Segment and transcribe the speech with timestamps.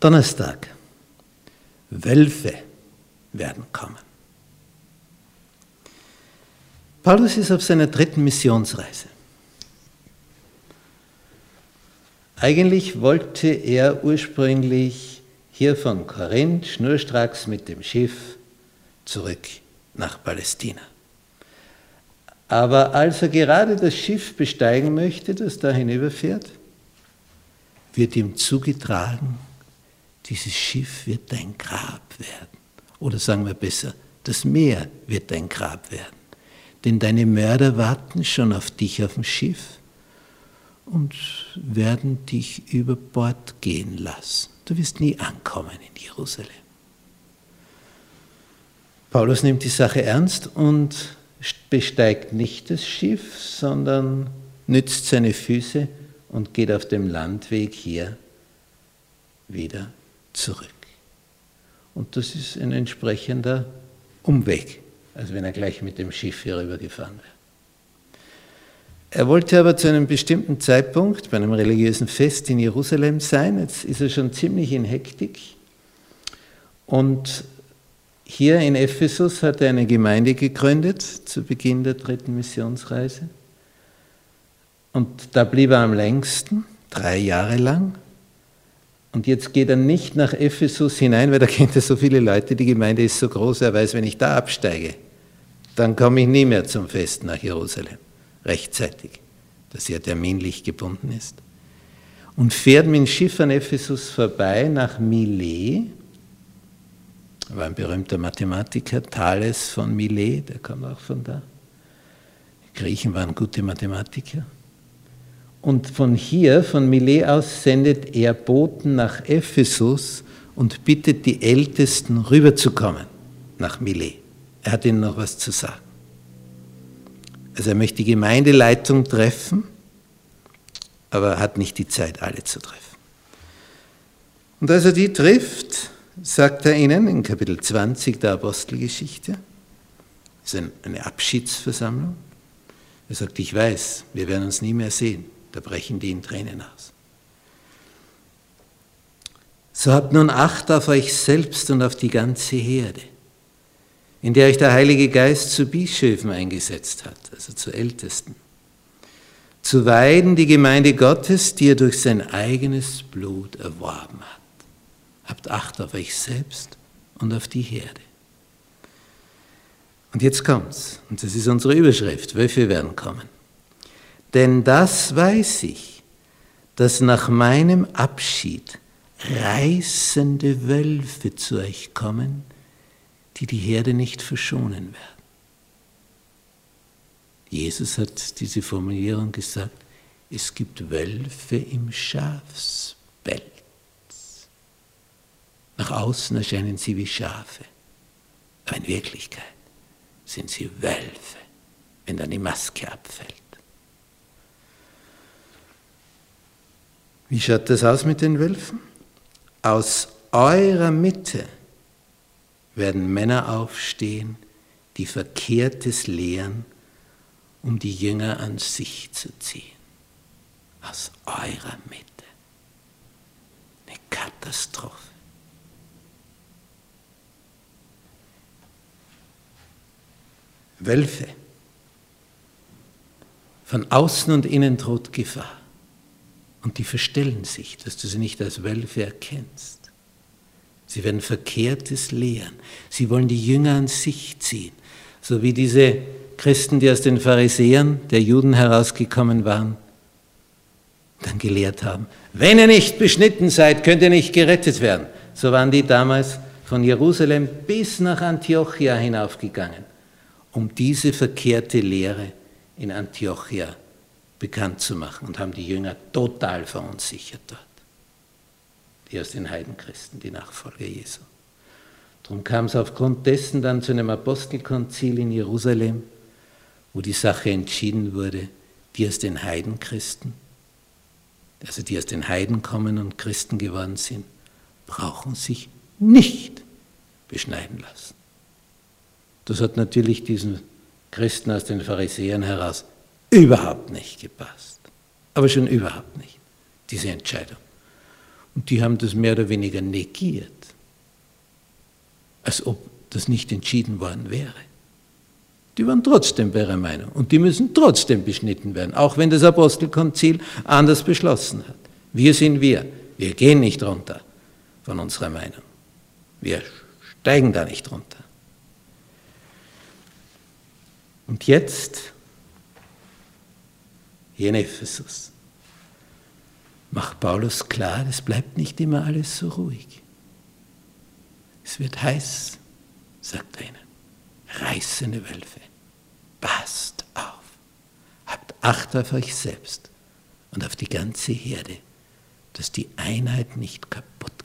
[0.00, 0.68] Donnerstag.
[1.90, 2.52] Wölfe
[3.32, 3.96] werden kommen.
[7.02, 9.06] Paulus ist auf seiner dritten Missionsreise.
[12.36, 15.22] Eigentlich wollte er ursprünglich
[15.52, 18.36] hier von Korinth schnurstracks mit dem Schiff
[19.06, 19.48] zurück
[19.94, 20.82] nach Palästina.
[22.48, 26.50] Aber als er gerade das Schiff besteigen möchte, das da hinüberfährt,
[27.94, 29.38] wird ihm zugetragen,
[30.28, 32.58] dieses Schiff wird dein Grab werden.
[32.98, 36.16] Oder sagen wir besser, das Meer wird dein Grab werden.
[36.84, 39.78] Denn deine Mörder warten schon auf dich auf dem Schiff
[40.84, 41.14] und
[41.56, 44.50] werden dich über Bord gehen lassen.
[44.64, 46.50] Du wirst nie ankommen in Jerusalem.
[49.10, 51.16] Paulus nimmt die Sache ernst und
[51.70, 54.30] besteigt nicht das Schiff, sondern
[54.66, 55.88] nützt seine Füße
[56.28, 58.16] und geht auf dem Landweg hier
[59.48, 59.92] wieder
[60.36, 60.68] zurück.
[61.94, 63.64] Und das ist ein entsprechender
[64.22, 64.80] Umweg,
[65.14, 67.36] als wenn er gleich mit dem Schiff hier rüber gefahren wäre.
[69.10, 73.58] Er wollte aber zu einem bestimmten Zeitpunkt bei einem religiösen Fest in Jerusalem sein.
[73.58, 75.38] Jetzt ist er schon ziemlich in Hektik.
[76.84, 77.44] Und
[78.24, 83.28] hier in Ephesus hat er eine Gemeinde gegründet zu Beginn der dritten Missionsreise.
[84.92, 87.94] Und da blieb er am längsten, drei Jahre lang.
[89.16, 92.54] Und jetzt geht er nicht nach Ephesus hinein, weil da kennt er so viele Leute,
[92.54, 94.94] die Gemeinde ist so groß, er weiß, wenn ich da absteige,
[95.74, 97.96] dann komme ich nie mehr zum Fest nach Jerusalem,
[98.44, 99.22] rechtzeitig,
[99.70, 101.36] dass er terminlich gebunden ist.
[102.36, 105.84] Und fährt mit dem Schiff an Ephesus vorbei nach Milet,
[107.48, 111.40] war ein berühmter Mathematiker, Thales von Milet, der kam auch von da.
[112.68, 114.44] Die Griechen waren gute Mathematiker.
[115.66, 120.22] Und von hier, von Milet aus, sendet er Boten nach Ephesus
[120.54, 123.06] und bittet die Ältesten rüberzukommen
[123.58, 124.18] nach Milet.
[124.62, 125.82] Er hat ihnen noch was zu sagen.
[127.56, 129.64] Also er möchte die Gemeindeleitung treffen,
[131.10, 132.96] aber er hat nicht die Zeit, alle zu treffen.
[134.60, 135.90] Und als er die trifft,
[136.22, 139.36] sagt er ihnen in Kapitel 20 der Apostelgeschichte,
[140.44, 142.14] das ist eine Abschiedsversammlung,
[143.08, 145.34] er sagt, ich weiß, wir werden uns nie mehr sehen.
[145.56, 146.92] Da brechen die in Tränen aus.
[149.72, 153.00] So habt nun Acht auf euch selbst und auf die ganze Herde,
[154.20, 158.34] in der euch der Heilige Geist zu Bischöfen eingesetzt hat, also zu Ältesten,
[159.62, 164.40] zu weiden die Gemeinde Gottes, die er durch sein eigenes Blut erworben hat.
[165.24, 166.76] Habt Acht auf euch selbst
[167.18, 168.02] und auf die Herde.
[170.12, 173.35] Und jetzt kommt's, und das ist unsere Überschrift, Wölfe werden kommen.
[174.34, 176.02] Denn das weiß ich,
[176.76, 178.78] dass nach meinem Abschied
[179.18, 182.44] reißende Wölfe zu euch kommen,
[183.38, 185.16] die die Herde nicht verschonen werden.
[187.48, 189.84] Jesus hat diese Formulierung gesagt,
[190.30, 192.96] es gibt Wölfe im Schafspelz.
[195.76, 197.64] Nach außen erscheinen sie wie Schafe,
[198.64, 199.44] aber in Wirklichkeit
[200.24, 201.38] sind sie Wölfe,
[202.04, 203.45] wenn dann die Maske abfällt.
[207.28, 208.80] Wie schaut das aus mit den Wölfen?
[209.62, 211.44] Aus eurer Mitte
[212.74, 214.36] werden Männer aufstehen,
[214.96, 216.64] die Verkehrtes lehren,
[217.62, 219.76] um die Jünger an sich zu ziehen.
[220.82, 222.04] Aus eurer Mitte.
[223.86, 224.94] Eine Katastrophe.
[230.78, 231.26] Wölfe.
[233.64, 235.65] Von außen und innen droht Gefahr.
[236.66, 239.92] Und die verstellen sich, dass du sie nicht als Wölfe erkennst.
[240.88, 242.54] Sie werden Verkehrtes lehren.
[242.90, 244.72] Sie wollen die Jünger an sich ziehen.
[245.22, 245.98] So wie diese
[246.36, 249.76] Christen, die aus den Pharisäern der Juden herausgekommen waren,
[251.22, 255.06] dann gelehrt haben, wenn ihr nicht beschnitten seid, könnt ihr nicht gerettet werden.
[255.34, 259.84] So waren die damals von Jerusalem bis nach Antiochia hinaufgegangen,
[260.50, 262.32] um diese verkehrte Lehre
[262.76, 263.85] in Antiochia zu
[264.38, 267.60] bekannt zu machen und haben die Jünger total verunsichert dort.
[269.10, 271.20] Die aus den Heidenchristen, die Nachfolger Jesu.
[272.22, 276.02] Darum kam es aufgrund dessen dann zu einem Apostelkonzil in Jerusalem,
[276.92, 278.48] wo die Sache entschieden wurde,
[278.96, 280.32] die aus den Heidenchristen,
[281.64, 284.24] also die aus den Heiden kommen und Christen geworden sind,
[284.86, 285.68] brauchen sich
[285.98, 286.62] nicht
[287.28, 288.14] beschneiden lassen.
[289.44, 290.60] Das hat natürlich diesen
[291.12, 292.84] Christen aus den Pharisäern heraus
[293.36, 294.80] überhaupt nicht gepasst.
[295.34, 296.38] Aber schon überhaupt nicht,
[296.90, 297.58] diese Entscheidung.
[298.54, 300.50] Und die haben das mehr oder weniger negiert,
[302.42, 302.78] als ob
[303.10, 304.54] das nicht entschieden worden wäre.
[305.76, 309.42] Die waren trotzdem bei ihrer Meinung und die müssen trotzdem beschnitten werden, auch wenn das
[309.42, 311.76] Apostelkonzil anders beschlossen hat.
[312.14, 312.86] Wir sind wir,
[313.18, 314.20] wir gehen nicht runter
[314.84, 315.62] von unserer Meinung.
[316.40, 316.62] Wir
[317.20, 318.18] steigen da nicht runter.
[321.26, 322.12] Und jetzt,
[324.36, 325.32] hier in Ephesus,
[326.90, 330.02] macht Paulus klar, es bleibt nicht immer alles so ruhig.
[331.64, 332.58] Es wird heiß,
[333.20, 333.76] sagt er ihnen.
[334.60, 335.60] Reißende Wölfe.
[336.40, 337.42] Passt auf.
[338.26, 339.90] Habt Acht auf euch selbst
[340.52, 341.78] und auf die ganze Herde,
[342.52, 344.35] dass die Einheit nicht kaputt